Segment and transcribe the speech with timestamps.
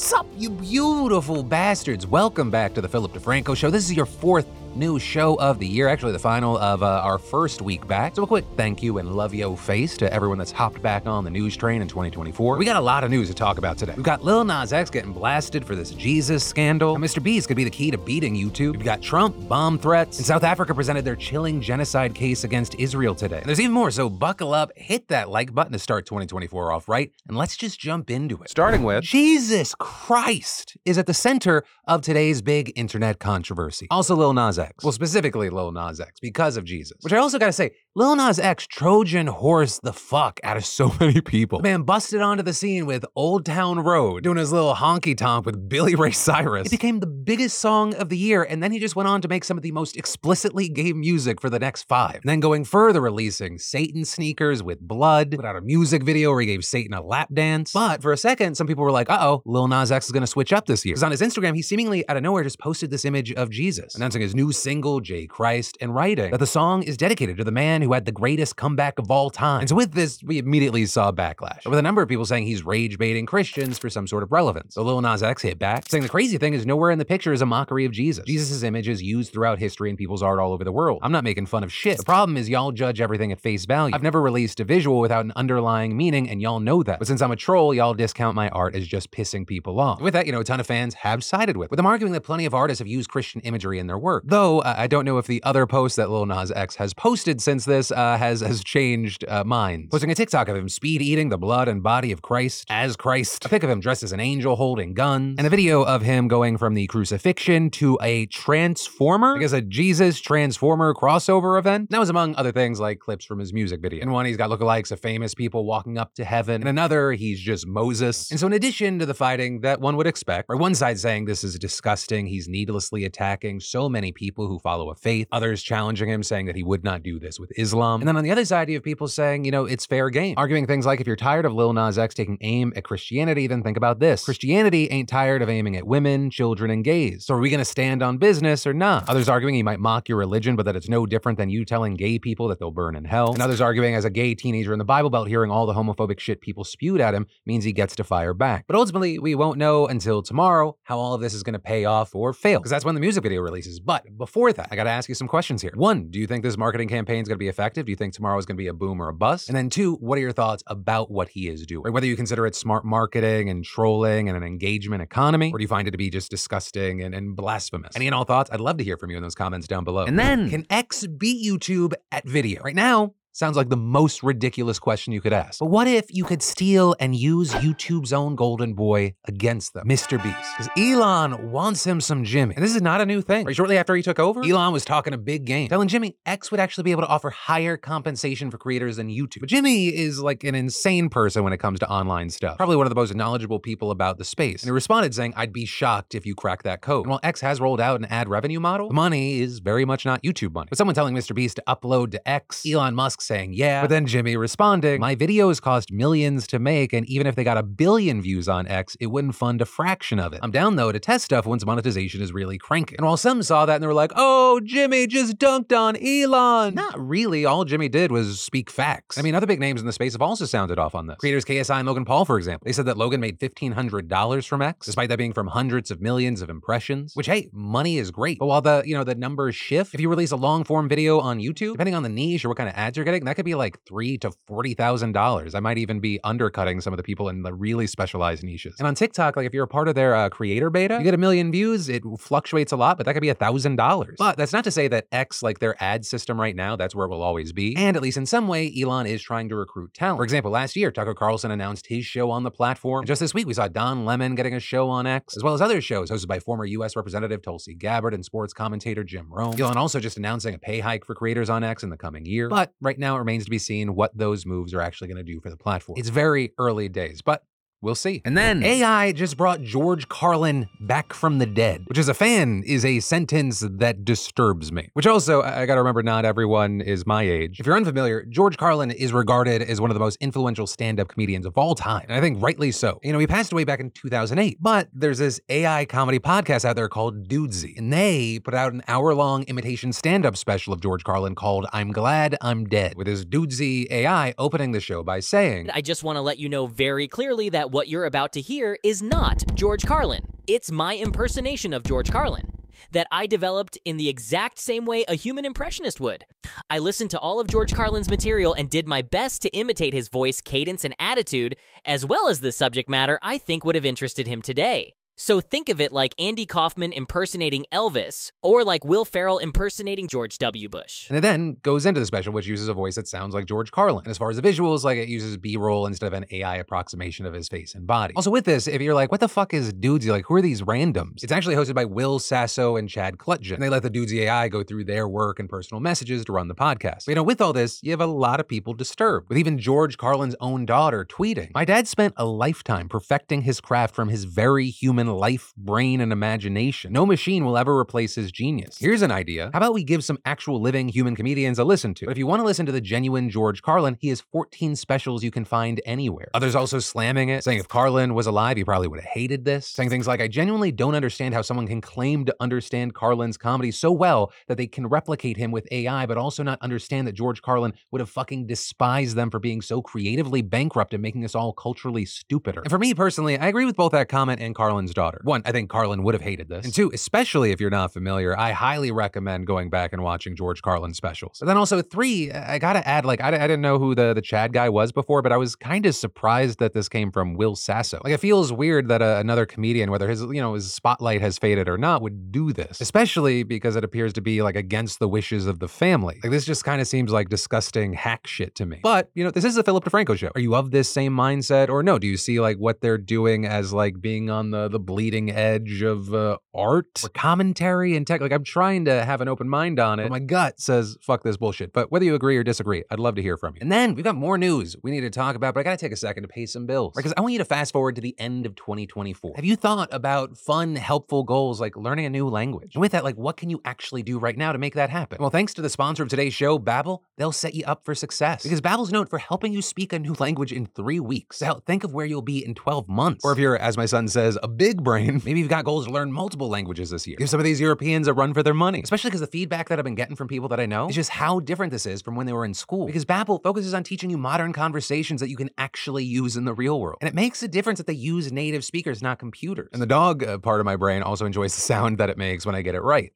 [0.00, 2.06] Sup, you beautiful bastards.
[2.06, 3.68] Welcome back to the Philip DeFranco Show.
[3.68, 4.46] This is your fourth
[4.78, 8.14] new show of the year, actually the final of uh, our first week back.
[8.14, 11.24] So a quick thank you and love yo face to everyone that's hopped back on
[11.24, 12.56] the news train in 2024.
[12.56, 13.94] We got a lot of news to talk about today.
[13.96, 16.94] We've got Lil Nas X getting blasted for this Jesus scandal.
[16.94, 17.22] And Mr.
[17.22, 18.72] Beast could be the key to beating YouTube.
[18.72, 20.18] We've got Trump bomb threats.
[20.18, 23.38] And South Africa presented their chilling genocide case against Israel today.
[23.38, 26.88] And there's even more, so buckle up, hit that like button to start 2024 off
[26.88, 28.50] right, and let's just jump into it.
[28.50, 33.88] Starting with Jesus Christ is at the center of today's big internet controversy.
[33.90, 34.67] Also Lil Nas X.
[34.82, 36.98] Well, specifically Lil Nas X because of Jesus.
[37.02, 40.92] Which I also gotta say, Lil Nas X Trojan horse the fuck out of so
[41.00, 41.60] many people.
[41.60, 45.70] Man busted onto the scene with Old Town Road, doing his little honky tonk with
[45.70, 46.66] Billy Ray Cyrus.
[46.66, 49.28] It became the biggest song of the year, and then he just went on to
[49.28, 52.16] make some of the most explicitly gay music for the next five.
[52.16, 56.42] And then going further, releasing Satan sneakers with blood, put out a music video where
[56.42, 57.72] he gave Satan a lap dance.
[57.72, 60.26] But for a second, some people were like, uh oh, Lil Nas X is gonna
[60.26, 60.92] switch up this year.
[60.92, 63.94] Because on his Instagram, he seemingly out of nowhere just posted this image of Jesus,
[63.94, 67.50] announcing his new single, J Christ, and writing that the song is dedicated to the
[67.50, 69.60] man who had the greatest comeback of all time.
[69.60, 72.64] And so with this, we immediately saw backlash, with a number of people saying he's
[72.64, 74.74] rage baiting Christians for some sort of relevance.
[74.74, 77.32] So Lil Nas X hit back, saying the crazy thing is nowhere in the picture
[77.32, 78.24] is a mockery of Jesus.
[78.24, 81.00] Jesus' image is used throughout history in people's art all over the world.
[81.02, 81.98] I'm not making fun of shit.
[81.98, 83.94] The problem is y'all judge everything at face value.
[83.94, 86.98] I've never released a visual without an underlying meaning, and y'all know that.
[86.98, 90.00] But since I'm a troll, y'all discount my art as just pissing people off.
[90.00, 91.70] With that, you know, a ton of fans have sided with.
[91.70, 94.24] With them arguing that plenty of artists have used Christian imagery in their work.
[94.26, 97.64] Though I don't know if the other post that Lil Nas X has posted since
[97.68, 99.90] this uh, has has changed uh, minds.
[99.90, 103.44] Posting a TikTok of him speed eating the blood and body of Christ as Christ,
[103.44, 106.26] a pic of him dressed as an angel holding guns, and a video of him
[106.28, 111.90] going from the crucifixion to a transformer, I guess a Jesus transformer crossover event.
[111.90, 114.02] That was among other things like clips from his music video.
[114.02, 116.62] In one, he's got lookalikes of famous people walking up to heaven.
[116.62, 118.30] In another, he's just Moses.
[118.30, 121.26] And so, in addition to the fighting that one would expect, or one side saying
[121.26, 126.08] this is disgusting, he's needlessly attacking so many people who follow a faith, others challenging
[126.08, 128.00] him, saying that he would not do this with Islam.
[128.00, 130.34] And then on the other side, you have people saying, you know, it's fair game,
[130.36, 133.62] arguing things like if you're tired of Lil Nas X taking aim at Christianity, then
[133.62, 134.24] think about this.
[134.24, 137.26] Christianity ain't tired of aiming at women, children, and gays.
[137.26, 139.08] So are we going to stand on business or not?
[139.08, 141.94] Others arguing he might mock your religion, but that it's no different than you telling
[141.94, 143.32] gay people that they'll burn in hell.
[143.32, 146.20] And others arguing as a gay teenager in the Bible Belt, hearing all the homophobic
[146.20, 148.64] shit people spewed at him means he gets to fire back.
[148.66, 151.84] But ultimately, we won't know until tomorrow how all of this is going to pay
[151.84, 153.80] off or fail, because that's when the music video releases.
[153.80, 155.72] But before that, I got to ask you some questions here.
[155.74, 157.86] One, do you think this marketing campaign is going to be effective?
[157.86, 159.48] Do you think tomorrow is going to be a boom or a bust?
[159.48, 161.92] And then two, what are your thoughts about what he is doing?
[161.92, 165.68] Whether you consider it smart marketing and trolling and an engagement economy, or do you
[165.68, 167.96] find it to be just disgusting and, and blasphemous?
[167.96, 168.50] Any and all thoughts?
[168.52, 170.04] I'd love to hear from you in those comments down below.
[170.04, 172.62] And then, can X beat YouTube at video?
[172.62, 175.60] Right now, Sounds like the most ridiculous question you could ask.
[175.60, 180.20] But what if you could steal and use YouTube's own golden boy against them, Mr.
[180.20, 180.36] Beast?
[180.58, 182.56] Because Elon wants him some Jimmy.
[182.56, 183.46] And this is not a new thing.
[183.46, 186.50] Right shortly after he took over, Elon was talking a big game, telling Jimmy X
[186.50, 189.38] would actually be able to offer higher compensation for creators than YouTube.
[189.38, 192.56] But Jimmy is like an insane person when it comes to online stuff.
[192.56, 194.64] Probably one of the most knowledgeable people about the space.
[194.64, 197.04] And he responded saying, I'd be shocked if you crack that code.
[197.04, 200.04] And while X has rolled out an ad revenue model, the money is very much
[200.04, 200.66] not YouTube money.
[200.68, 201.36] But someone telling Mr.
[201.36, 203.82] Beast to upload to X, Elon Musk saying, yeah.
[203.82, 207.56] But then Jimmy responding, my videos cost millions to make, and even if they got
[207.56, 210.40] a billion views on X, it wouldn't fund a fraction of it.
[210.42, 212.96] I'm down though to test stuff once monetization is really cranking.
[212.98, 216.74] And while some saw that and they were like, oh, Jimmy just dunked on Elon.
[216.74, 217.44] Not really.
[217.44, 219.18] All Jimmy did was speak facts.
[219.18, 221.16] I mean, other big names in the space have also sounded off on this.
[221.18, 222.64] Creators KSI and Logan Paul, for example.
[222.64, 226.40] They said that Logan made $1,500 from X, despite that being from hundreds of millions
[226.40, 228.38] of impressions, which, hey, money is great.
[228.38, 231.20] But while the, you know, the numbers shift, if you release a long form video
[231.20, 233.44] on YouTube, depending on the niche or what kind of ads you're getting, that could
[233.44, 235.54] be like three to forty thousand dollars.
[235.54, 238.76] I might even be undercutting some of the people in the really specialized niches.
[238.78, 241.14] And on TikTok, like if you're a part of their uh, creator beta, you get
[241.14, 241.88] a million views.
[241.88, 244.16] It fluctuates a lot, but that could be a thousand dollars.
[244.18, 247.06] But that's not to say that X, like their ad system right now, that's where
[247.06, 247.76] it will always be.
[247.76, 250.18] And at least in some way, Elon is trying to recruit talent.
[250.18, 253.00] For example, last year, Tucker Carlson announced his show on the platform.
[253.00, 255.54] And just this week, we saw Don Lemon getting a show on X, as well
[255.54, 256.96] as other shows hosted by former U.S.
[256.96, 259.54] Representative Tulsi Gabbard and sports commentator Jim Rome.
[259.58, 262.48] Elon also just announcing a pay hike for creators on X in the coming year.
[262.48, 265.22] But right now, it remains to be seen what those moves are actually going to
[265.24, 265.98] do for the platform.
[265.98, 267.42] It's very early days, but
[267.80, 268.22] We'll see.
[268.24, 272.64] And then AI just brought George Carlin back from the dead, which as a fan
[272.66, 274.90] is a sentence that disturbs me.
[274.94, 277.60] Which also, I gotta remember, not everyone is my age.
[277.60, 281.06] If you're unfamiliar, George Carlin is regarded as one of the most influential stand up
[281.08, 282.04] comedians of all time.
[282.08, 282.98] And I think rightly so.
[283.04, 286.74] You know, he passed away back in 2008, but there's this AI comedy podcast out
[286.74, 290.80] there called Dudesy, and they put out an hour long imitation stand up special of
[290.80, 295.20] George Carlin called I'm Glad I'm Dead, with his Dudesy AI opening the show by
[295.20, 298.32] saying, I just want to let you know very clearly that that what you're about
[298.32, 300.22] to hear is not George Carlin.
[300.46, 302.50] It's my impersonation of George Carlin
[302.92, 306.24] that I developed in the exact same way a human impressionist would.
[306.70, 310.08] I listened to all of George Carlin's material and did my best to imitate his
[310.08, 314.26] voice, cadence, and attitude, as well as the subject matter I think would have interested
[314.26, 314.94] him today.
[315.20, 320.38] So think of it like Andy Kaufman impersonating Elvis, or like Will Ferrell impersonating George
[320.38, 320.68] W.
[320.68, 321.08] Bush.
[321.08, 323.72] And it then goes into the special, which uses a voice that sounds like George
[323.72, 324.04] Carlin.
[324.04, 327.26] And as far as the visuals, like it uses B-roll instead of an AI approximation
[327.26, 328.14] of his face and body.
[328.14, 330.04] Also with this, if you're like, what the fuck is Dudesy?
[330.04, 331.24] You're like, who are these randoms?
[331.24, 333.54] It's actually hosted by Will Sasso and Chad Kultgen.
[333.54, 336.46] And they let the Dudesy AI go through their work and personal messages to run
[336.46, 337.06] the podcast.
[337.06, 339.58] But, you know, with all this, you have a lot of people disturbed, with even
[339.58, 344.22] George Carlin's own daughter tweeting, My dad spent a lifetime perfecting his craft from his
[344.22, 346.92] very human life, brain, and imagination.
[346.92, 348.78] No machine will ever replace his genius.
[348.78, 349.50] Here's an idea.
[349.52, 352.06] How about we give some actual living human comedians a listen to?
[352.06, 355.22] But if you want to listen to the genuine George Carlin, he has 14 specials
[355.22, 356.28] you can find anywhere.
[356.34, 359.66] Others also slamming it, saying if Carlin was alive, he probably would have hated this.
[359.68, 363.70] Saying things like, I genuinely don't understand how someone can claim to understand Carlin's comedy
[363.70, 367.42] so well that they can replicate him with AI, but also not understand that George
[367.42, 371.52] Carlin would have fucking despised them for being so creatively bankrupt and making us all
[371.52, 372.60] culturally stupider.
[372.60, 375.20] And for me personally, I agree with both that comment and Carlin's daughter.
[375.24, 376.64] One, I think Carlin would have hated this.
[376.64, 380.60] And two, especially if you're not familiar, I highly recommend going back and watching George
[380.60, 381.38] Carlin specials.
[381.40, 384.22] But then also three, I gotta add, like, I, I didn't know who the, the
[384.22, 387.56] Chad guy was before, but I was kind of surprised that this came from Will
[387.56, 388.00] Sasso.
[388.04, 391.38] Like, it feels weird that uh, another comedian, whether his, you know, his spotlight has
[391.38, 392.80] faded or not, would do this.
[392.80, 396.18] Especially because it appears to be, like, against the wishes of the family.
[396.22, 398.80] Like, this just kind of seems like disgusting hack shit to me.
[398.82, 400.30] But, you know, this is a Philip DeFranco show.
[400.34, 401.98] Are you of this same mindset or no?
[401.98, 405.82] Do you see, like, what they're doing as, like, being on the, the bleeding edge
[405.82, 408.22] of uh, art or commentary and tech?
[408.22, 410.04] Like, I'm trying to have an open mind on it.
[410.04, 411.74] But my gut says, fuck this bullshit.
[411.74, 413.60] But whether you agree or disagree, I'd love to hear from you.
[413.60, 415.92] And then we've got more news we need to talk about, but I gotta take
[415.92, 416.94] a second to pay some bills.
[416.96, 419.34] Because I want you to fast forward to the end of 2024.
[419.36, 422.74] Have you thought about fun, helpful goals like learning a new language?
[422.74, 425.18] And with that, like, what can you actually do right now to make that happen?
[425.20, 428.42] Well, thanks to the sponsor of today's show, Babbel, they'll set you up for success.
[428.42, 431.38] Because Babbel's known for helping you speak a new language in three weeks.
[431.38, 433.24] So think of where you'll be in 12 months.
[433.24, 435.92] Or if you're, as my son says, a big brain, maybe you've got goals to
[435.92, 437.16] learn multiple languages this year.
[437.18, 438.80] Give some of these Europeans a run for their money.
[438.82, 441.10] Especially because the feedback that I've been getting from people that I know is just
[441.10, 442.86] how different this is from when they were in school.
[442.86, 446.54] Because Babbel focuses on teaching you modern conversations that you can actually use in the
[446.54, 446.98] real world.
[447.00, 449.70] And it makes a difference that they use native speakers, not computers.
[449.72, 452.46] And the dog uh, part of my brain also enjoys the sound that it makes
[452.46, 453.12] when I get it right.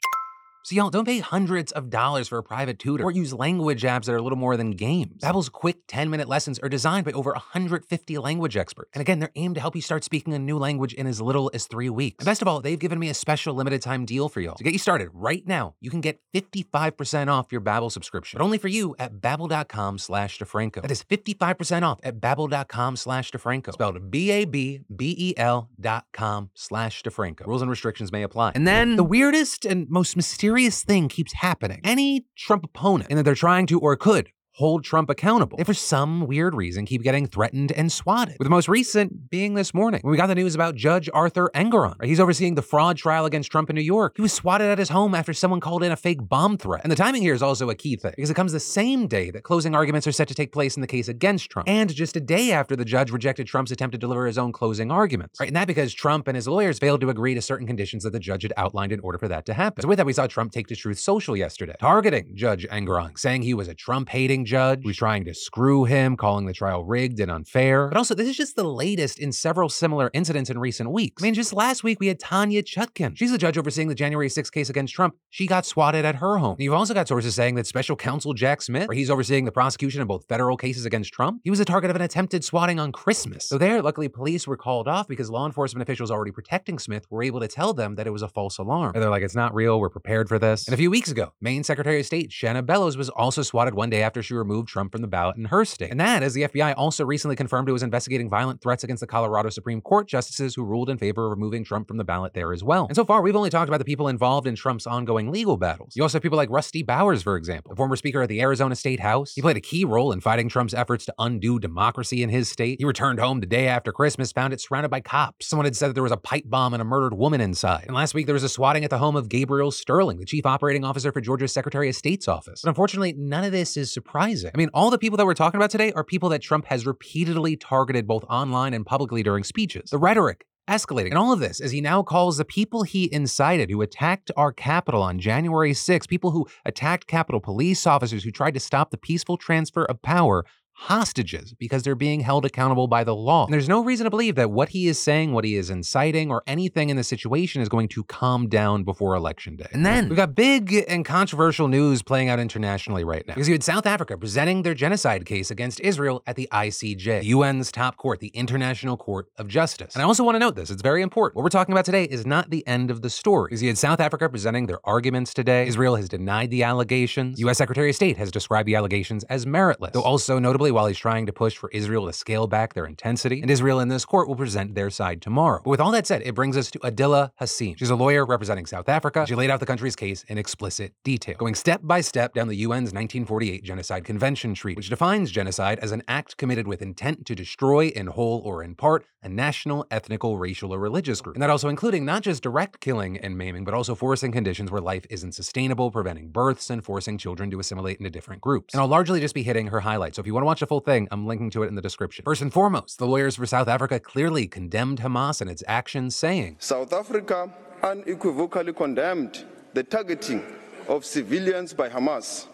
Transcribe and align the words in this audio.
So 0.64 0.76
y'all 0.76 0.90
don't 0.90 1.04
pay 1.04 1.18
hundreds 1.18 1.72
of 1.72 1.90
dollars 1.90 2.28
for 2.28 2.38
a 2.38 2.42
private 2.42 2.78
tutor 2.78 3.02
or 3.02 3.10
use 3.10 3.32
language 3.32 3.82
apps 3.82 4.04
that 4.04 4.12
are 4.12 4.18
a 4.18 4.22
little 4.22 4.38
more 4.38 4.56
than 4.56 4.70
games. 4.70 5.20
Babbel's 5.20 5.48
quick 5.48 5.88
10-minute 5.88 6.28
lessons 6.28 6.60
are 6.60 6.68
designed 6.68 7.04
by 7.04 7.10
over 7.12 7.32
150 7.32 8.18
language 8.18 8.56
experts. 8.56 8.90
And 8.94 9.00
again, 9.00 9.18
they're 9.18 9.32
aimed 9.34 9.56
to 9.56 9.60
help 9.60 9.74
you 9.74 9.82
start 9.82 10.04
speaking 10.04 10.32
a 10.34 10.38
new 10.38 10.58
language 10.58 10.94
in 10.94 11.08
as 11.08 11.20
little 11.20 11.50
as 11.52 11.66
3 11.66 11.90
weeks. 11.90 12.18
And 12.20 12.26
best 12.26 12.42
of 12.42 12.48
all, 12.48 12.60
they've 12.60 12.78
given 12.78 13.00
me 13.00 13.08
a 13.08 13.14
special 13.14 13.54
limited 13.54 13.82
time 13.82 14.04
deal 14.04 14.28
for 14.28 14.40
y'all. 14.40 14.54
To 14.54 14.62
get 14.62 14.72
you 14.72 14.78
started 14.78 15.08
right 15.12 15.44
now, 15.48 15.74
you 15.80 15.90
can 15.90 16.00
get 16.00 16.20
55% 16.32 17.26
off 17.26 17.50
your 17.50 17.60
Babbel 17.60 17.90
subscription, 17.90 18.38
but 18.38 18.44
only 18.44 18.58
for 18.58 18.68
you 18.68 18.94
at 19.00 19.14
babbel.com 19.14 19.98
slash 19.98 20.38
DeFranco. 20.38 20.82
That 20.82 20.92
is 20.92 21.02
55% 21.02 21.82
off 21.82 21.98
at 22.04 22.20
babbel.com 22.20 22.94
slash 22.94 23.32
DeFranco. 23.32 23.72
Spelled 23.72 24.12
B-A-B-B-E-L 24.12 25.70
dot 25.80 26.04
com 26.12 26.50
slash 26.54 27.02
DeFranco. 27.02 27.46
Rules 27.46 27.62
and 27.62 27.70
restrictions 27.70 28.12
may 28.12 28.22
apply. 28.22 28.52
And 28.54 28.64
then 28.64 28.94
the 28.94 29.02
weirdest 29.02 29.64
and 29.64 29.90
most 29.90 30.14
mysterious 30.14 30.51
thing 30.82 31.08
keeps 31.08 31.32
happening. 31.32 31.80
Any 31.84 32.26
Trump 32.36 32.64
opponent, 32.64 33.10
and 33.10 33.18
that 33.18 33.24
they're 33.24 33.34
trying 33.34 33.66
to 33.66 33.80
or 33.80 33.96
could 33.96 34.28
hold 34.52 34.84
Trump 34.84 35.08
accountable. 35.10 35.56
They, 35.56 35.64
for 35.64 35.74
some 35.74 36.26
weird 36.26 36.54
reason, 36.54 36.84
keep 36.84 37.02
getting 37.02 37.26
threatened 37.26 37.72
and 37.72 37.90
swatted. 37.90 38.36
With 38.38 38.46
the 38.46 38.50
most 38.50 38.68
recent 38.68 39.30
being 39.30 39.54
this 39.54 39.72
morning, 39.72 40.00
when 40.02 40.10
we 40.10 40.16
got 40.16 40.26
the 40.26 40.34
news 40.34 40.54
about 40.54 40.74
Judge 40.74 41.08
Arthur 41.12 41.50
Engoron. 41.54 41.98
Right? 41.98 42.08
He's 42.08 42.20
overseeing 42.20 42.54
the 42.54 42.62
fraud 42.62 42.96
trial 42.96 43.24
against 43.24 43.50
Trump 43.50 43.70
in 43.70 43.76
New 43.76 43.82
York. 43.82 44.14
He 44.16 44.22
was 44.22 44.32
swatted 44.32 44.68
at 44.68 44.78
his 44.78 44.90
home 44.90 45.14
after 45.14 45.32
someone 45.32 45.60
called 45.60 45.82
in 45.82 45.92
a 45.92 45.96
fake 45.96 46.28
bomb 46.28 46.58
threat. 46.58 46.82
And 46.82 46.92
the 46.92 46.96
timing 46.96 47.22
here 47.22 47.34
is 47.34 47.42
also 47.42 47.70
a 47.70 47.74
key 47.74 47.96
thing, 47.96 48.12
because 48.16 48.30
it 48.30 48.34
comes 48.34 48.52
the 48.52 48.60
same 48.60 49.06
day 49.06 49.30
that 49.30 49.42
closing 49.42 49.74
arguments 49.74 50.06
are 50.06 50.12
set 50.12 50.28
to 50.28 50.34
take 50.34 50.52
place 50.52 50.76
in 50.76 50.80
the 50.80 50.86
case 50.86 51.08
against 51.08 51.50
Trump, 51.50 51.68
and 51.68 51.92
just 51.94 52.16
a 52.16 52.20
day 52.20 52.52
after 52.52 52.76
the 52.76 52.84
judge 52.84 53.10
rejected 53.10 53.46
Trump's 53.46 53.70
attempt 53.70 53.92
to 53.92 53.98
deliver 53.98 54.26
his 54.26 54.38
own 54.38 54.52
closing 54.52 54.90
arguments. 54.90 55.40
Right? 55.40 55.48
And 55.48 55.56
that 55.56 55.66
because 55.66 55.94
Trump 55.94 56.28
and 56.28 56.36
his 56.36 56.46
lawyers 56.46 56.78
failed 56.78 57.00
to 57.00 57.10
agree 57.10 57.34
to 57.34 57.42
certain 57.42 57.66
conditions 57.66 58.04
that 58.04 58.12
the 58.12 58.20
judge 58.20 58.42
had 58.42 58.52
outlined 58.56 58.92
in 58.92 59.00
order 59.00 59.18
for 59.18 59.28
that 59.28 59.46
to 59.46 59.54
happen. 59.54 59.82
So 59.82 59.88
with 59.88 59.96
that, 59.96 60.06
we 60.06 60.12
saw 60.12 60.26
Trump 60.26 60.52
take 60.52 60.66
to 60.66 60.76
Truth 60.76 60.98
Social 60.98 61.36
yesterday, 61.36 61.74
targeting 61.80 62.36
Judge 62.36 62.66
Engoron, 62.68 63.18
saying 63.18 63.42
he 63.42 63.54
was 63.54 63.68
a 63.68 63.74
Trump-hating 63.74 64.41
judge, 64.44 64.80
who 64.82 64.88
was 64.88 64.96
trying 64.96 65.24
to 65.24 65.34
screw 65.34 65.84
him, 65.84 66.16
calling 66.16 66.46
the 66.46 66.52
trial 66.52 66.84
rigged 66.84 67.20
and 67.20 67.30
unfair. 67.30 67.88
But 67.88 67.98
also, 67.98 68.14
this 68.14 68.28
is 68.28 68.36
just 68.36 68.56
the 68.56 68.64
latest 68.64 69.18
in 69.18 69.32
several 69.32 69.68
similar 69.68 70.10
incidents 70.12 70.50
in 70.50 70.58
recent 70.58 70.90
weeks. 70.90 71.22
I 71.22 71.26
mean, 71.26 71.34
just 71.34 71.52
last 71.52 71.84
week 71.84 72.00
we 72.00 72.08
had 72.08 72.18
Tanya 72.18 72.62
Chutkan. 72.62 73.16
She's 73.16 73.32
the 73.32 73.38
judge 73.38 73.58
overseeing 73.58 73.88
the 73.88 73.94
January 73.94 74.28
6th 74.28 74.52
case 74.52 74.68
against 74.68 74.94
Trump. 74.94 75.14
She 75.30 75.46
got 75.46 75.66
swatted 75.66 76.04
at 76.04 76.16
her 76.16 76.38
home. 76.38 76.52
And 76.52 76.60
you've 76.60 76.74
also 76.74 76.94
got 76.94 77.08
sources 77.08 77.34
saying 77.34 77.54
that 77.56 77.66
special 77.66 77.96
counsel 77.96 78.34
Jack 78.34 78.62
Smith, 78.62 78.88
where 78.88 78.96
he's 78.96 79.10
overseeing 79.10 79.44
the 79.44 79.52
prosecution 79.52 80.00
of 80.02 80.08
both 80.08 80.26
federal 80.28 80.56
cases 80.56 80.84
against 80.84 81.12
Trump, 81.12 81.40
he 81.44 81.50
was 81.50 81.60
a 81.60 81.64
target 81.64 81.90
of 81.90 81.96
an 81.96 82.02
attempted 82.02 82.44
swatting 82.44 82.78
on 82.78 82.92
Christmas. 82.92 83.48
So 83.48 83.58
there, 83.58 83.82
luckily, 83.82 84.08
police 84.08 84.46
were 84.46 84.56
called 84.56 84.88
off 84.88 85.08
because 85.08 85.30
law 85.30 85.46
enforcement 85.46 85.82
officials 85.82 86.10
already 86.10 86.32
protecting 86.32 86.78
Smith 86.78 87.06
were 87.10 87.22
able 87.22 87.40
to 87.40 87.48
tell 87.48 87.72
them 87.72 87.94
that 87.96 88.06
it 88.06 88.10
was 88.10 88.22
a 88.22 88.28
false 88.28 88.58
alarm. 88.58 88.92
And 88.94 89.02
they're 89.02 89.10
like, 89.10 89.22
it's 89.22 89.34
not 89.34 89.54
real, 89.54 89.80
we're 89.80 89.88
prepared 89.88 90.28
for 90.28 90.38
this. 90.38 90.66
And 90.66 90.74
a 90.74 90.76
few 90.76 90.90
weeks 90.90 91.10
ago, 91.10 91.32
Maine 91.40 91.64
Secretary 91.64 92.00
of 92.00 92.06
State 92.06 92.30
Shenna 92.30 92.64
Bellows 92.64 92.96
was 92.96 93.08
also 93.08 93.42
swatted 93.42 93.74
one 93.74 93.90
day 93.90 94.02
after 94.02 94.22
she 94.22 94.31
removed 94.34 94.68
Trump 94.68 94.92
from 94.92 95.02
the 95.02 95.08
ballot 95.08 95.36
in 95.36 95.46
her 95.46 95.64
state. 95.64 95.90
And 95.90 96.00
that, 96.00 96.22
as 96.22 96.34
the 96.34 96.42
FBI 96.42 96.74
also 96.76 97.04
recently 97.04 97.36
confirmed 97.36 97.68
it 97.68 97.72
was 97.72 97.82
investigating 97.82 98.30
violent 98.30 98.60
threats 98.60 98.84
against 98.84 99.00
the 99.00 99.06
Colorado 99.06 99.48
Supreme 99.50 99.80
Court 99.80 100.08
justices 100.08 100.54
who 100.54 100.64
ruled 100.64 100.90
in 100.90 100.98
favor 100.98 101.26
of 101.26 101.30
removing 101.30 101.64
Trump 101.64 101.88
from 101.88 101.96
the 101.96 102.04
ballot 102.04 102.34
there 102.34 102.52
as 102.52 102.64
well. 102.64 102.86
And 102.86 102.96
so 102.96 103.04
far, 103.04 103.22
we've 103.22 103.36
only 103.36 103.50
talked 103.50 103.68
about 103.68 103.78
the 103.78 103.84
people 103.84 104.08
involved 104.08 104.46
in 104.46 104.54
Trump's 104.54 104.86
ongoing 104.86 105.30
legal 105.30 105.56
battles. 105.56 105.94
You 105.96 106.02
also 106.02 106.16
have 106.16 106.22
people 106.22 106.36
like 106.38 106.50
Rusty 106.50 106.82
Bowers, 106.82 107.22
for 107.22 107.36
example, 107.36 107.70
the 107.70 107.76
former 107.76 107.96
Speaker 107.96 108.22
of 108.22 108.28
the 108.28 108.40
Arizona 108.40 108.74
State 108.76 109.00
House. 109.00 109.34
He 109.34 109.42
played 109.42 109.56
a 109.56 109.60
key 109.60 109.84
role 109.84 110.12
in 110.12 110.20
fighting 110.20 110.48
Trump's 110.48 110.74
efforts 110.74 111.04
to 111.06 111.14
undo 111.18 111.58
democracy 111.58 112.22
in 112.22 112.28
his 112.28 112.48
state. 112.48 112.78
He 112.78 112.84
returned 112.84 113.18
home 113.18 113.40
the 113.40 113.46
day 113.46 113.68
after 113.68 113.92
Christmas, 113.92 114.32
found 114.32 114.52
it 114.52 114.60
surrounded 114.60 114.90
by 114.90 115.00
cops. 115.00 115.46
Someone 115.46 115.64
had 115.64 115.76
said 115.76 115.88
that 115.88 115.94
there 115.94 116.02
was 116.02 116.12
a 116.12 116.16
pipe 116.16 116.44
bomb 116.46 116.74
and 116.74 116.80
a 116.80 116.84
murdered 116.84 117.14
woman 117.14 117.40
inside. 117.40 117.84
And 117.86 117.94
last 117.94 118.14
week, 118.14 118.26
there 118.26 118.34
was 118.34 118.42
a 118.42 118.48
swatting 118.48 118.84
at 118.84 118.90
the 118.90 118.98
home 118.98 119.16
of 119.16 119.28
Gabriel 119.28 119.70
Sterling, 119.70 120.18
the 120.18 120.24
chief 120.24 120.46
operating 120.46 120.84
officer 120.84 121.12
for 121.12 121.20
Georgia's 121.20 121.52
Secretary 121.52 121.88
of 121.88 121.94
State's 121.94 122.28
office. 122.28 122.62
But 122.62 122.70
unfortunately, 122.70 123.12
none 123.14 123.44
of 123.44 123.52
this 123.52 123.76
is 123.76 123.92
surprising. 123.92 124.21
I 124.54 124.56
mean, 124.56 124.70
all 124.72 124.90
the 124.90 124.98
people 124.98 125.16
that 125.16 125.26
we're 125.26 125.34
talking 125.34 125.58
about 125.58 125.70
today 125.70 125.92
are 125.92 126.04
people 126.04 126.28
that 126.28 126.42
Trump 126.42 126.66
has 126.66 126.86
repeatedly 126.86 127.56
targeted 127.56 128.06
both 128.06 128.24
online 128.30 128.72
and 128.72 128.86
publicly 128.86 129.22
during 129.22 129.42
speeches. 129.42 129.90
The 129.90 129.98
rhetoric 129.98 130.46
escalating. 130.68 131.06
And 131.06 131.18
all 131.18 131.32
of 131.32 131.40
this 131.40 131.60
as 131.60 131.72
he 131.72 131.80
now 131.80 132.02
calls 132.02 132.36
the 132.36 132.44
people 132.44 132.84
he 132.84 133.12
incited 133.12 133.70
who 133.70 133.82
attacked 133.82 134.30
our 134.36 134.52
Capitol 134.52 135.02
on 135.02 135.18
January 135.18 135.74
6, 135.74 136.06
people 136.06 136.30
who 136.30 136.46
attacked 136.64 137.06
Capitol 137.06 137.40
police 137.40 137.86
officers 137.86 138.22
who 138.22 138.30
tried 138.30 138.54
to 138.54 138.60
stop 138.60 138.90
the 138.90 138.96
peaceful 138.96 139.36
transfer 139.36 139.84
of 139.84 140.00
power, 140.02 140.44
hostages 140.74 141.54
because 141.54 141.82
they're 141.82 141.94
being 141.94 142.20
held 142.20 142.44
accountable 142.44 142.88
by 142.88 143.04
the 143.04 143.14
law. 143.14 143.44
And 143.44 143.52
there's 143.52 143.68
no 143.68 143.82
reason 143.84 144.04
to 144.04 144.10
believe 144.10 144.34
that 144.36 144.50
what 144.50 144.70
he 144.70 144.88
is 144.88 145.00
saying, 145.00 145.32
what 145.32 145.44
he 145.44 145.56
is 145.56 145.70
inciting, 145.70 146.30
or 146.30 146.42
anything 146.46 146.90
in 146.90 146.96
the 146.96 147.04
situation 147.04 147.62
is 147.62 147.68
going 147.68 147.88
to 147.88 148.04
calm 148.04 148.48
down 148.48 148.82
before 148.82 149.14
election 149.14 149.56
day. 149.56 149.68
And 149.72 149.86
then 149.86 150.08
we've 150.08 150.16
got 150.16 150.34
big 150.34 150.84
and 150.88 151.04
controversial 151.04 151.68
news 151.68 152.02
playing 152.02 152.28
out 152.28 152.40
internationally 152.40 153.04
right 153.04 153.26
now. 153.26 153.34
Because 153.34 153.48
you 153.48 153.54
had 153.54 153.62
South 153.62 153.86
Africa 153.86 154.16
presenting 154.16 154.62
their 154.62 154.74
genocide 154.74 155.24
case 155.24 155.50
against 155.50 155.80
Israel 155.80 156.22
at 156.26 156.36
the 156.36 156.48
ICJ, 156.52 157.22
the 157.22 157.32
UN's 157.32 157.70
top 157.70 157.96
court, 157.96 158.20
the 158.20 158.28
International 158.28 158.96
Court 158.96 159.28
of 159.38 159.48
Justice. 159.48 159.94
And 159.94 160.02
I 160.02 160.06
also 160.06 160.24
want 160.24 160.34
to 160.36 160.40
note 160.40 160.56
this, 160.56 160.70
it's 160.70 160.82
very 160.82 161.02
important. 161.02 161.36
What 161.36 161.42
we're 161.42 161.50
talking 161.50 161.72
about 161.72 161.84
today 161.84 162.04
is 162.04 162.26
not 162.26 162.50
the 162.50 162.66
end 162.66 162.90
of 162.90 163.02
the 163.02 163.10
story. 163.10 163.48
Because 163.50 163.62
you 163.62 163.68
had 163.68 163.78
South 163.78 164.00
Africa 164.00 164.28
presenting 164.28 164.66
their 164.66 164.80
arguments 164.84 165.34
today. 165.34 165.66
Israel 165.66 165.96
has 165.96 166.08
denied 166.08 166.50
the 166.50 166.62
allegations. 166.62 167.38
US 167.40 167.58
Secretary 167.58 167.90
of 167.90 167.96
State 167.96 168.16
has 168.16 168.30
described 168.30 168.66
the 168.66 168.74
allegations 168.74 169.24
as 169.24 169.46
meritless. 169.46 169.92
Though 169.92 170.02
also 170.02 170.38
notably, 170.38 170.61
while 170.70 170.86
he's 170.86 170.98
trying 170.98 171.26
to 171.26 171.32
push 171.32 171.56
for 171.56 171.70
Israel 171.70 172.06
to 172.06 172.12
scale 172.12 172.46
back 172.46 172.74
their 172.74 172.86
intensity, 172.86 173.42
and 173.42 173.50
Israel 173.50 173.80
in 173.80 173.88
this 173.88 174.04
court 174.04 174.28
will 174.28 174.36
present 174.36 174.74
their 174.74 174.90
side 174.90 175.20
tomorrow. 175.20 175.60
But 175.64 175.70
with 175.70 175.80
all 175.80 175.90
that 175.92 176.06
said, 176.06 176.22
it 176.24 176.34
brings 176.34 176.56
us 176.56 176.70
to 176.72 176.78
Adila 176.80 177.32
Hassim. 177.36 177.74
She's 177.76 177.90
a 177.90 177.96
lawyer 177.96 178.24
representing 178.24 178.66
South 178.66 178.88
Africa. 178.88 179.24
She 179.26 179.34
laid 179.34 179.50
out 179.50 179.60
the 179.60 179.66
country's 179.66 179.96
case 179.96 180.24
in 180.28 180.38
explicit 180.38 180.94
detail, 181.04 181.36
going 181.36 181.54
step 181.54 181.80
by 181.82 182.00
step 182.00 182.34
down 182.34 182.48
the 182.48 182.62
UN's 182.62 182.92
1948 182.92 183.64
Genocide 183.64 184.04
Convention 184.04 184.54
Treaty, 184.54 184.76
which 184.76 184.88
defines 184.88 185.30
genocide 185.30 185.78
as 185.80 185.92
an 185.92 186.02
act 186.06 186.36
committed 186.36 186.66
with 186.66 186.82
intent 186.82 187.26
to 187.26 187.34
destroy 187.34 187.86
in 187.88 188.08
whole 188.08 188.40
or 188.44 188.62
in 188.62 188.74
part 188.74 189.04
a 189.22 189.28
national, 189.28 189.86
ethnical, 189.90 190.36
racial, 190.36 190.74
or 190.74 190.78
religious 190.78 191.20
group. 191.20 191.36
And 191.36 191.42
that 191.42 191.50
also 191.50 191.68
including 191.68 192.04
not 192.04 192.22
just 192.22 192.42
direct 192.42 192.80
killing 192.80 193.16
and 193.16 193.38
maiming, 193.38 193.64
but 193.64 193.74
also 193.74 193.94
forcing 193.94 194.32
conditions 194.32 194.70
where 194.70 194.80
life 194.80 195.06
isn't 195.10 195.32
sustainable, 195.32 195.90
preventing 195.90 196.28
births, 196.28 196.70
and 196.70 196.84
forcing 196.84 197.18
children 197.18 197.50
to 197.50 197.60
assimilate 197.60 197.98
into 197.98 198.10
different 198.10 198.42
groups. 198.42 198.74
And 198.74 198.80
I'll 198.80 198.88
largely 198.88 199.20
just 199.20 199.34
be 199.34 199.42
hitting 199.42 199.68
her 199.68 199.80
highlights. 199.80 200.16
So 200.16 200.20
if 200.20 200.26
you 200.26 200.34
want 200.34 200.44
to 200.44 200.48
watch 200.52 200.60
the 200.60 200.66
full 200.66 200.80
thing, 200.80 201.08
I'm 201.10 201.26
linking 201.26 201.48
to 201.52 201.62
it 201.62 201.68
in 201.68 201.76
the 201.76 201.80
description. 201.80 202.26
First 202.26 202.42
and 202.42 202.52
foremost, 202.52 202.98
the 202.98 203.06
lawyers 203.06 203.36
for 203.36 203.46
South 203.46 203.68
Africa 203.68 203.98
clearly 203.98 204.46
condemned 204.46 205.00
Hamas 205.00 205.40
and 205.40 205.48
its 205.48 205.62
actions, 205.66 206.14
saying 206.14 206.56
South 206.58 206.92
Africa 206.92 207.50
unequivocally 207.82 208.74
condemned 208.74 209.46
the 209.72 209.82
targeting 209.82 210.44
of 210.88 211.06
civilians 211.06 211.72
by 211.72 211.88
Hamas 211.88 212.48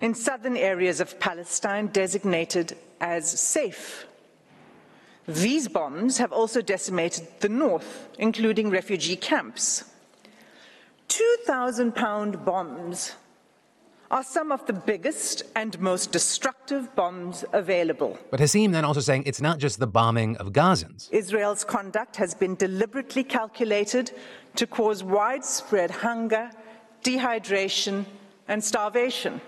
in 0.00 0.14
southern 0.14 0.56
areas 0.56 1.00
of 1.00 1.18
Palestine 1.18 1.88
designated 1.88 2.76
as 3.00 3.28
safe. 3.28 4.06
These 5.26 5.66
bombs 5.66 6.18
have 6.18 6.32
also 6.32 6.62
decimated 6.62 7.26
the 7.40 7.48
north, 7.48 8.08
including 8.16 8.70
refugee 8.70 9.16
camps. 9.16 9.84
2,000 11.08 11.96
pound 11.96 12.44
bombs 12.44 13.16
are 14.10 14.24
some 14.24 14.50
of 14.50 14.66
the 14.66 14.72
biggest 14.72 15.44
and 15.54 15.78
most 15.78 16.10
destructive 16.10 16.94
bombs 16.96 17.44
available. 17.52 18.18
But 18.30 18.40
Hassim 18.40 18.72
then 18.72 18.84
also 18.84 19.00
saying 19.00 19.22
it's 19.24 19.40
not 19.40 19.58
just 19.58 19.78
the 19.78 19.86
bombing 19.86 20.36
of 20.38 20.52
Gazans. 20.52 21.08
Israel's 21.12 21.64
conduct 21.64 22.16
has 22.16 22.34
been 22.34 22.56
deliberately 22.56 23.22
calculated 23.22 24.10
to 24.56 24.66
cause 24.66 25.04
widespread 25.04 25.90
hunger, 25.92 26.50
dehydration, 27.04 28.04
and 28.48 28.62
starvation. 28.62 29.40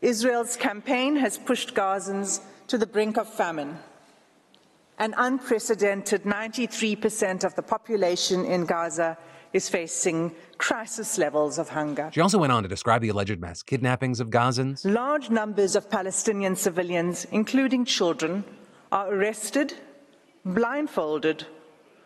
Israel's 0.00 0.56
campaign 0.56 1.16
has 1.16 1.36
pushed 1.36 1.74
Gazans 1.74 2.40
to 2.68 2.78
the 2.78 2.86
brink 2.86 3.18
of 3.18 3.28
famine. 3.28 3.78
An 4.98 5.14
unprecedented 5.18 6.22
93% 6.22 7.44
of 7.44 7.54
the 7.54 7.62
population 7.62 8.46
in 8.46 8.64
Gaza 8.64 9.18
is 9.52 9.68
facing 9.68 10.34
crisis 10.58 11.18
levels 11.18 11.58
of 11.58 11.68
hunger. 11.68 12.10
She 12.12 12.20
also 12.20 12.38
went 12.38 12.52
on 12.52 12.62
to 12.62 12.68
describe 12.68 13.02
the 13.02 13.08
alleged 13.08 13.40
mass 13.40 13.62
kidnappings 13.62 14.20
of 14.20 14.30
Gazans. 14.30 14.84
Large 14.84 15.30
numbers 15.30 15.76
of 15.76 15.90
Palestinian 15.90 16.56
civilians, 16.56 17.26
including 17.32 17.84
children, 17.84 18.44
are 18.92 19.12
arrested, 19.12 19.74
blindfolded, 20.44 21.46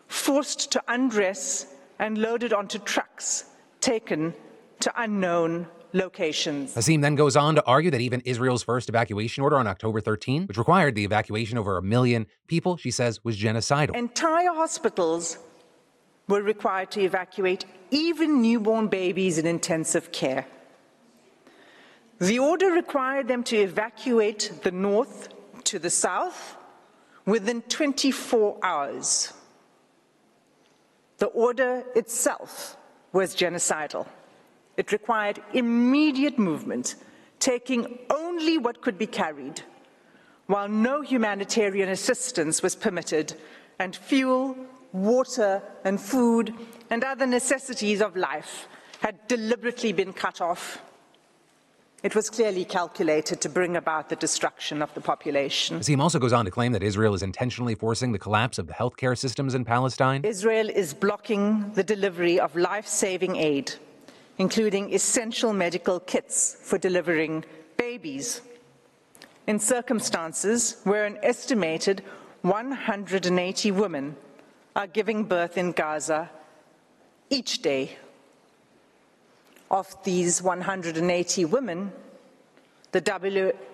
forced 0.07 0.71
to 0.71 0.83
undress, 0.87 1.67
and 1.99 2.17
loaded 2.17 2.53
onto 2.53 2.79
trucks, 2.79 3.45
taken 3.79 4.33
to 4.79 4.91
unknown 5.01 5.67
locations. 5.93 6.73
Hassim 6.73 7.01
then 7.01 7.15
goes 7.15 7.35
on 7.35 7.55
to 7.55 7.65
argue 7.65 7.91
that 7.91 8.01
even 8.01 8.21
Israel's 8.21 8.63
first 8.63 8.89
evacuation 8.89 9.43
order 9.43 9.57
on 9.57 9.67
October 9.67 10.01
13, 10.01 10.47
which 10.47 10.57
required 10.57 10.95
the 10.95 11.03
evacuation 11.03 11.57
of 11.57 11.61
over 11.61 11.77
a 11.77 11.81
million 11.81 12.27
people, 12.47 12.77
she 12.77 12.91
says 12.91 13.23
was 13.23 13.37
genocidal. 13.37 13.95
Entire 13.95 14.53
hospitals 14.53 15.37
were 16.27 16.41
required 16.41 16.91
to 16.91 17.01
evacuate 17.01 17.65
even 17.89 18.41
newborn 18.41 18.87
babies 18.87 19.37
in 19.37 19.45
intensive 19.45 20.11
care. 20.11 20.45
The 22.19 22.39
order 22.39 22.71
required 22.71 23.27
them 23.27 23.43
to 23.45 23.57
evacuate 23.57 24.51
the 24.63 24.71
north 24.71 25.29
to 25.65 25.79
the 25.79 25.89
south 25.89 26.55
within 27.25 27.61
24 27.63 28.59
hours. 28.63 29.33
The 31.17 31.27
order 31.27 31.83
itself 31.95 32.77
was 33.13 33.35
genocidal. 33.35 34.07
It 34.77 34.91
required 34.91 35.41
immediate 35.53 36.39
movement, 36.39 36.95
taking 37.39 37.99
only 38.09 38.57
what 38.57 38.81
could 38.81 38.97
be 38.97 39.07
carried, 39.07 39.61
while 40.47 40.67
no 40.67 41.01
humanitarian 41.01 41.89
assistance 41.89 42.63
was 42.63 42.75
permitted, 42.75 43.35
and 43.79 43.95
fuel, 43.95 44.55
water, 44.93 45.61
and 45.83 45.99
food, 45.99 46.53
and 46.89 47.03
other 47.03 47.25
necessities 47.25 48.01
of 48.01 48.15
life 48.15 48.67
had 48.99 49.27
deliberately 49.27 49.93
been 49.93 50.13
cut 50.13 50.41
off. 50.41 50.81
It 52.03 52.15
was 52.15 52.29
clearly 52.29 52.65
calculated 52.65 53.41
to 53.41 53.49
bring 53.49 53.75
about 53.77 54.09
the 54.09 54.15
destruction 54.15 54.81
of 54.81 54.91
the 54.95 55.01
population. 55.01 55.77
Hassim 55.77 56.01
also 56.01 56.17
goes 56.17 56.33
on 56.33 56.45
to 56.45 56.51
claim 56.51 56.71
that 56.71 56.81
Israel 56.81 57.13
is 57.13 57.21
intentionally 57.21 57.75
forcing 57.75 58.11
the 58.11 58.19
collapse 58.19 58.57
of 58.57 58.65
the 58.65 58.73
healthcare 58.73 59.15
systems 59.15 59.53
in 59.53 59.65
Palestine. 59.65 60.25
Israel 60.25 60.67
is 60.69 60.95
blocking 60.95 61.71
the 61.73 61.83
delivery 61.83 62.39
of 62.39 62.55
life 62.55 62.87
saving 62.87 63.35
aid 63.35 63.73
including 64.41 64.91
essential 64.91 65.53
medical 65.53 65.99
kits 65.99 66.57
for 66.59 66.79
delivering 66.79 67.45
babies. 67.77 68.41
In 69.45 69.59
circumstances 69.59 70.81
where 70.83 71.05
an 71.05 71.19
estimated 71.21 72.03
180 72.41 73.71
women 73.71 74.15
are 74.75 74.87
giving 74.87 75.23
birth 75.23 75.57
in 75.57 75.71
Gaza 75.71 76.29
each 77.29 77.61
day. 77.61 77.97
Of 79.69 79.95
these 80.03 80.41
180 80.41 81.45
women, 81.45 81.93
the 82.91 83.01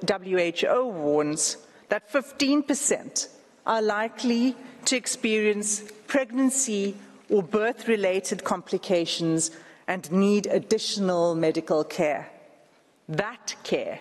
WHO 0.08 0.86
warns 0.86 1.58
that 1.90 2.12
15% 2.12 3.30
are 3.66 3.82
likely 3.82 4.56
to 4.86 4.96
experience 4.96 5.84
pregnancy 6.06 6.96
or 7.30 7.42
birth 7.42 7.88
related 7.88 8.44
complications 8.44 9.52
and 9.88 10.12
need 10.12 10.46
additional 10.48 11.34
medical 11.34 11.84
care. 11.84 12.30
That 13.10 13.56
care 13.64 14.00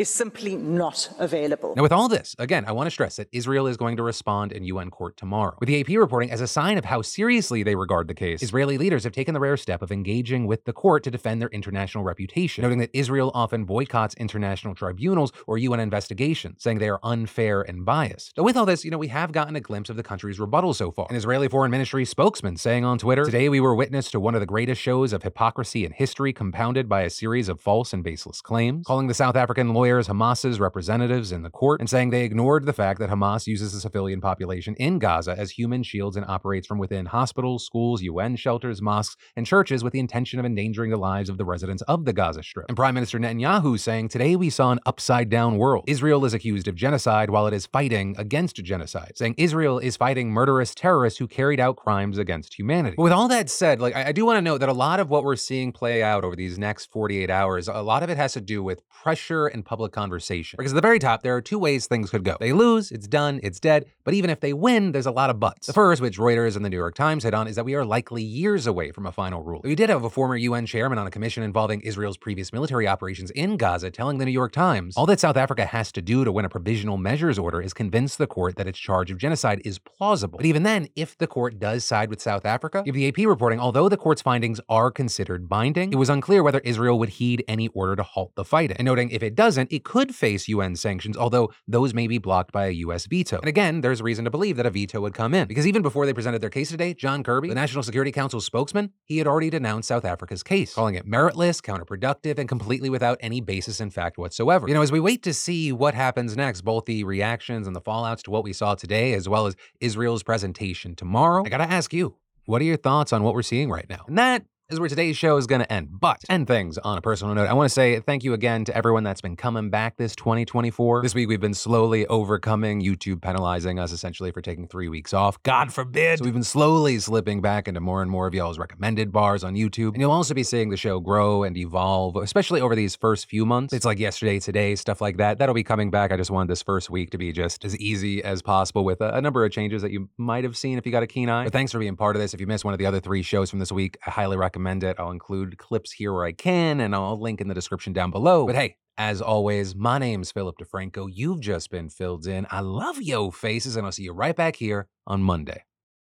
is 0.00 0.08
simply 0.08 0.56
not 0.56 1.10
available. 1.18 1.74
Now, 1.76 1.82
with 1.82 1.92
all 1.92 2.08
this, 2.08 2.34
again, 2.38 2.64
I 2.66 2.72
want 2.72 2.86
to 2.86 2.90
stress 2.90 3.16
that 3.16 3.28
Israel 3.32 3.66
is 3.66 3.76
going 3.76 3.98
to 3.98 4.02
respond 4.02 4.50
in 4.50 4.64
UN 4.64 4.90
court 4.90 5.18
tomorrow. 5.18 5.58
With 5.60 5.66
the 5.66 5.78
AP 5.78 5.88
reporting 5.88 6.30
as 6.30 6.40
a 6.40 6.46
sign 6.46 6.78
of 6.78 6.86
how 6.86 7.02
seriously 7.02 7.62
they 7.62 7.74
regard 7.74 8.08
the 8.08 8.14
case, 8.14 8.42
Israeli 8.42 8.78
leaders 8.78 9.04
have 9.04 9.12
taken 9.12 9.34
the 9.34 9.40
rare 9.40 9.58
step 9.58 9.82
of 9.82 9.92
engaging 9.92 10.46
with 10.46 10.64
the 10.64 10.72
court 10.72 11.04
to 11.04 11.10
defend 11.10 11.42
their 11.42 11.50
international 11.50 12.02
reputation, 12.02 12.62
noting 12.62 12.78
that 12.78 12.88
Israel 12.94 13.30
often 13.34 13.66
boycotts 13.66 14.14
international 14.14 14.74
tribunals 14.74 15.32
or 15.46 15.58
UN 15.58 15.80
investigations, 15.80 16.62
saying 16.62 16.78
they 16.78 16.88
are 16.88 17.00
unfair 17.02 17.60
and 17.60 17.84
biased. 17.84 18.32
But 18.36 18.44
with 18.44 18.56
all 18.56 18.64
this, 18.64 18.86
you 18.86 18.90
know, 18.90 18.96
we 18.96 19.08
have 19.08 19.32
gotten 19.32 19.54
a 19.54 19.60
glimpse 19.60 19.90
of 19.90 19.96
the 19.96 20.02
country's 20.02 20.40
rebuttal 20.40 20.72
so 20.72 20.90
far. 20.90 21.08
An 21.10 21.16
Israeli 21.16 21.48
Foreign 21.48 21.70
Ministry 21.70 22.06
spokesman 22.06 22.56
saying 22.56 22.86
on 22.86 22.96
Twitter, 22.96 23.26
Today 23.26 23.50
we 23.50 23.60
were 23.60 23.74
witness 23.74 24.10
to 24.12 24.20
one 24.20 24.34
of 24.34 24.40
the 24.40 24.46
greatest 24.46 24.80
shows 24.80 25.12
of 25.12 25.24
hypocrisy 25.24 25.84
in 25.84 25.92
history, 25.92 26.32
compounded 26.32 26.88
by 26.88 27.02
a 27.02 27.10
series 27.10 27.50
of 27.50 27.60
false 27.60 27.92
and 27.92 28.02
baseless 28.02 28.40
claims, 28.40 28.86
calling 28.86 29.08
the 29.08 29.14
South 29.14 29.36
African 29.36 29.74
lawyers 29.90 30.06
Hamas's 30.06 30.60
representatives 30.60 31.32
in 31.32 31.42
the 31.42 31.50
court 31.50 31.80
and 31.80 31.90
saying 31.90 32.10
they 32.10 32.22
ignored 32.22 32.64
the 32.64 32.72
fact 32.72 33.00
that 33.00 33.10
Hamas 33.10 33.48
uses 33.48 33.72
the 33.72 33.80
civilian 33.80 34.20
population 34.20 34.76
in 34.76 35.00
Gaza 35.00 35.34
as 35.36 35.50
human 35.50 35.82
shields 35.82 36.16
and 36.16 36.24
operates 36.28 36.64
from 36.64 36.78
within 36.78 37.06
hospitals, 37.06 37.66
schools, 37.66 38.00
UN 38.00 38.36
shelters, 38.36 38.80
mosques, 38.80 39.16
and 39.34 39.44
churches 39.44 39.82
with 39.82 39.92
the 39.92 39.98
intention 39.98 40.38
of 40.38 40.46
endangering 40.46 40.92
the 40.92 40.96
lives 40.96 41.28
of 41.28 41.38
the 41.38 41.44
residents 41.44 41.82
of 41.82 42.04
the 42.04 42.12
Gaza 42.12 42.44
Strip. 42.44 42.66
And 42.68 42.76
Prime 42.76 42.94
Minister 42.94 43.18
Netanyahu 43.18 43.80
saying, 43.80 44.10
Today 44.10 44.36
we 44.36 44.48
saw 44.48 44.70
an 44.70 44.78
upside 44.86 45.28
down 45.28 45.58
world. 45.58 45.84
Israel 45.88 46.24
is 46.24 46.34
accused 46.34 46.68
of 46.68 46.76
genocide 46.76 47.30
while 47.30 47.48
it 47.48 47.52
is 47.52 47.66
fighting 47.66 48.14
against 48.16 48.56
genocide, 48.56 49.12
saying 49.16 49.34
Israel 49.38 49.80
is 49.80 49.96
fighting 49.96 50.30
murderous 50.30 50.72
terrorists 50.72 51.18
who 51.18 51.26
carried 51.26 51.58
out 51.58 51.76
crimes 51.76 52.16
against 52.16 52.54
humanity. 52.54 52.94
But 52.96 53.02
with 53.02 53.12
all 53.12 53.26
that 53.26 53.50
said, 53.50 53.80
like 53.80 53.96
I, 53.96 54.08
I 54.08 54.12
do 54.12 54.24
want 54.24 54.36
to 54.36 54.42
note 54.42 54.58
that 54.58 54.68
a 54.68 54.72
lot 54.72 55.00
of 55.00 55.10
what 55.10 55.24
we're 55.24 55.34
seeing 55.34 55.72
play 55.72 56.00
out 56.00 56.22
over 56.22 56.36
these 56.36 56.60
next 56.60 56.92
48 56.92 57.28
hours, 57.28 57.66
a 57.66 57.82
lot 57.82 58.04
of 58.04 58.10
it 58.10 58.16
has 58.16 58.34
to 58.34 58.40
do 58.40 58.62
with 58.62 58.88
pressure 59.02 59.46
and 59.46 59.64
public 59.70 59.92
conversation. 59.92 60.56
Because 60.58 60.72
at 60.72 60.74
the 60.74 60.80
very 60.80 60.98
top, 60.98 61.22
there 61.22 61.36
are 61.36 61.40
two 61.40 61.56
ways 61.56 61.86
things 61.86 62.10
could 62.10 62.24
go. 62.24 62.36
They 62.40 62.52
lose, 62.52 62.90
it's 62.90 63.06
done, 63.06 63.38
it's 63.44 63.60
dead. 63.60 63.86
But 64.02 64.14
even 64.14 64.28
if 64.28 64.40
they 64.40 64.52
win, 64.52 64.90
there's 64.90 65.06
a 65.06 65.12
lot 65.12 65.30
of 65.30 65.38
buts. 65.38 65.68
The 65.68 65.72
first, 65.72 66.02
which 66.02 66.18
Reuters 66.18 66.56
and 66.56 66.64
the 66.64 66.68
New 66.68 66.76
York 66.76 66.96
Times 66.96 67.22
hit 67.22 67.34
on, 67.34 67.46
is 67.46 67.54
that 67.54 67.64
we 67.64 67.76
are 67.76 67.84
likely 67.84 68.24
years 68.24 68.66
away 68.66 68.90
from 68.90 69.06
a 69.06 69.12
final 69.12 69.44
rule. 69.44 69.60
We 69.62 69.76
did 69.76 69.88
have 69.88 70.02
a 70.02 70.10
former 70.10 70.36
UN 70.36 70.66
chairman 70.66 70.98
on 70.98 71.06
a 71.06 71.10
commission 71.12 71.44
involving 71.44 71.82
Israel's 71.82 72.16
previous 72.16 72.52
military 72.52 72.88
operations 72.88 73.30
in 73.30 73.56
Gaza 73.56 73.92
telling 73.92 74.18
the 74.18 74.24
New 74.24 74.32
York 74.32 74.50
Times 74.50 74.96
all 74.96 75.06
that 75.06 75.20
South 75.20 75.36
Africa 75.36 75.64
has 75.66 75.92
to 75.92 76.02
do 76.02 76.24
to 76.24 76.32
win 76.32 76.44
a 76.44 76.48
provisional 76.48 76.96
measures 76.96 77.38
order 77.38 77.62
is 77.62 77.72
convince 77.72 78.16
the 78.16 78.26
court 78.26 78.56
that 78.56 78.66
its 78.66 78.78
charge 78.78 79.12
of 79.12 79.18
genocide 79.18 79.62
is 79.64 79.78
plausible. 79.78 80.38
But 80.38 80.46
even 80.46 80.64
then, 80.64 80.88
if 80.96 81.16
the 81.16 81.28
court 81.28 81.60
does 81.60 81.84
side 81.84 82.10
with 82.10 82.20
South 82.20 82.44
Africa, 82.44 82.82
if 82.84 82.94
the 82.96 83.06
AP 83.06 83.18
reporting, 83.18 83.60
although 83.60 83.88
the 83.88 83.96
court's 83.96 84.20
findings 84.20 84.60
are 84.68 84.90
considered 84.90 85.48
binding, 85.48 85.92
it 85.92 85.96
was 85.96 86.10
unclear 86.10 86.42
whether 86.42 86.58
Israel 86.64 86.98
would 86.98 87.10
heed 87.10 87.44
any 87.46 87.68
order 87.68 87.94
to 87.94 88.02
halt 88.02 88.34
the 88.34 88.44
fighting. 88.44 88.76
And 88.76 88.86
noting 88.86 89.10
if 89.10 89.22
it 89.22 89.36
doesn't, 89.36 89.59
it 89.70 89.84
could 89.84 90.14
face 90.14 90.48
UN 90.48 90.76
sanctions, 90.76 91.16
although 91.16 91.50
those 91.66 91.94
may 91.94 92.06
be 92.06 92.18
blocked 92.18 92.52
by 92.52 92.66
a 92.66 92.70
US 92.70 93.06
veto. 93.06 93.38
And 93.38 93.48
again, 93.48 93.80
there's 93.80 94.02
reason 94.02 94.24
to 94.24 94.30
believe 94.30 94.56
that 94.56 94.66
a 94.66 94.70
veto 94.70 95.00
would 95.00 95.14
come 95.14 95.34
in. 95.34 95.48
Because 95.48 95.66
even 95.66 95.82
before 95.82 96.06
they 96.06 96.12
presented 96.12 96.40
their 96.40 96.50
case 96.50 96.70
today, 96.70 96.94
John 96.94 97.22
Kirby, 97.22 97.48
the 97.48 97.54
National 97.54 97.82
Security 97.82 98.12
Council 98.12 98.40
spokesman, 98.40 98.92
he 99.04 99.18
had 99.18 99.26
already 99.26 99.50
denounced 99.50 99.88
South 99.88 100.04
Africa's 100.04 100.42
case, 100.42 100.74
calling 100.74 100.94
it 100.94 101.06
meritless, 101.06 101.60
counterproductive, 101.60 102.38
and 102.38 102.48
completely 102.48 102.90
without 102.90 103.18
any 103.20 103.40
basis 103.40 103.80
in 103.80 103.90
fact 103.90 104.18
whatsoever. 104.18 104.68
You 104.68 104.74
know, 104.74 104.82
as 104.82 104.92
we 104.92 105.00
wait 105.00 105.22
to 105.24 105.34
see 105.34 105.72
what 105.72 105.94
happens 105.94 106.36
next, 106.36 106.62
both 106.62 106.84
the 106.84 107.04
reactions 107.04 107.66
and 107.66 107.74
the 107.74 107.80
fallouts 107.80 108.22
to 108.22 108.30
what 108.30 108.44
we 108.44 108.52
saw 108.52 108.74
today, 108.74 109.14
as 109.14 109.28
well 109.28 109.46
as 109.46 109.56
Israel's 109.80 110.22
presentation 110.22 110.94
tomorrow, 110.94 111.44
I 111.44 111.48
gotta 111.48 111.70
ask 111.70 111.92
you, 111.92 112.16
what 112.46 112.60
are 112.60 112.64
your 112.64 112.76
thoughts 112.76 113.12
on 113.12 113.22
what 113.22 113.34
we're 113.34 113.42
seeing 113.42 113.70
right 113.70 113.88
now? 113.88 114.04
And 114.08 114.18
that 114.18 114.44
is 114.70 114.78
where 114.78 114.88
today's 114.88 115.16
show 115.16 115.36
is 115.36 115.46
going 115.46 115.60
to 115.60 115.72
end. 115.72 115.88
But 115.90 116.24
end 116.28 116.46
things 116.46 116.78
on 116.78 116.96
a 116.96 117.00
personal 117.00 117.34
note, 117.34 117.48
I 117.48 117.52
want 117.54 117.68
to 117.68 117.74
say 117.74 117.98
thank 118.00 118.22
you 118.22 118.34
again 118.34 118.64
to 118.66 118.76
everyone 118.76 119.02
that's 119.02 119.20
been 119.20 119.36
coming 119.36 119.68
back 119.68 119.96
this 119.96 120.14
2024. 120.14 121.02
This 121.02 121.14
week 121.14 121.28
we've 121.28 121.40
been 121.40 121.54
slowly 121.54 122.06
overcoming 122.06 122.80
YouTube 122.80 123.20
penalizing 123.20 123.80
us 123.80 123.90
essentially 123.90 124.30
for 124.30 124.40
taking 124.40 124.68
three 124.68 124.88
weeks 124.88 125.12
off. 125.12 125.42
God 125.42 125.72
forbid. 125.72 126.18
So 126.18 126.24
we've 126.24 126.32
been 126.34 126.44
slowly 126.44 126.98
slipping 127.00 127.40
back 127.40 127.66
into 127.66 127.80
more 127.80 128.00
and 128.00 128.10
more 128.10 128.28
of 128.28 128.34
y'all's 128.34 128.58
recommended 128.58 129.10
bars 129.10 129.42
on 129.42 129.54
YouTube. 129.54 129.92
And 129.94 130.00
you'll 130.00 130.12
also 130.12 130.34
be 130.34 130.44
seeing 130.44 130.70
the 130.70 130.76
show 130.76 131.00
grow 131.00 131.42
and 131.42 131.56
evolve, 131.56 132.16
especially 132.16 132.60
over 132.60 132.76
these 132.76 132.94
first 132.94 133.28
few 133.28 133.44
months. 133.44 133.74
It's 133.74 133.84
like 133.84 133.98
yesterday, 133.98 134.38
today, 134.38 134.76
stuff 134.76 135.00
like 135.00 135.16
that. 135.16 135.38
That'll 135.38 135.54
be 135.54 135.64
coming 135.64 135.90
back. 135.90 136.12
I 136.12 136.16
just 136.16 136.30
wanted 136.30 136.48
this 136.48 136.62
first 136.62 136.90
week 136.90 137.10
to 137.10 137.18
be 137.18 137.32
just 137.32 137.64
as 137.64 137.76
easy 137.78 138.22
as 138.22 138.40
possible 138.40 138.84
with 138.84 139.00
a, 139.00 139.16
a 139.16 139.20
number 139.20 139.44
of 139.44 139.50
changes 139.50 139.82
that 139.82 139.90
you 139.90 140.08
might 140.16 140.44
have 140.44 140.56
seen 140.56 140.78
if 140.78 140.86
you 140.86 140.92
got 140.92 141.02
a 141.02 141.08
keen 141.08 141.28
eye. 141.28 141.44
But 141.44 141.52
thanks 141.52 141.72
for 141.72 141.80
being 141.80 141.96
part 141.96 142.14
of 142.14 142.22
this. 142.22 142.34
If 142.34 142.40
you 142.40 142.46
missed 142.46 142.64
one 142.64 142.72
of 142.72 142.78
the 142.78 142.86
other 142.86 143.00
three 143.00 143.22
shows 143.22 143.50
from 143.50 143.58
this 143.58 143.72
week, 143.72 143.98
I 144.06 144.10
highly 144.10 144.36
recommend 144.36 144.59
recommend 144.60 144.84
it. 144.84 144.96
I'll 144.98 145.10
include 145.10 145.56
clips 145.56 145.92
here 145.92 146.12
where 146.12 146.24
I 146.24 146.32
can, 146.32 146.80
and 146.80 146.94
I'll 146.94 147.18
link 147.18 147.40
in 147.40 147.48
the 147.48 147.54
description 147.54 147.94
down 147.94 148.10
below. 148.10 148.46
But 148.46 148.56
hey, 148.56 148.76
as 148.98 149.22
always, 149.22 149.74
my 149.74 149.98
name's 149.98 150.30
Philip 150.30 150.56
DeFranco. 150.58 151.08
You've 151.10 151.40
just 151.40 151.70
been 151.70 151.88
filled 151.88 152.26
in. 152.26 152.46
I 152.50 152.60
love 152.60 153.00
yo 153.00 153.30
faces, 153.30 153.76
and 153.76 153.86
I'll 153.86 153.92
see 153.92 154.02
you 154.02 154.12
right 154.12 154.36
back 154.36 154.56
here 154.56 154.86
on 155.06 155.22
Monday. 155.22 155.64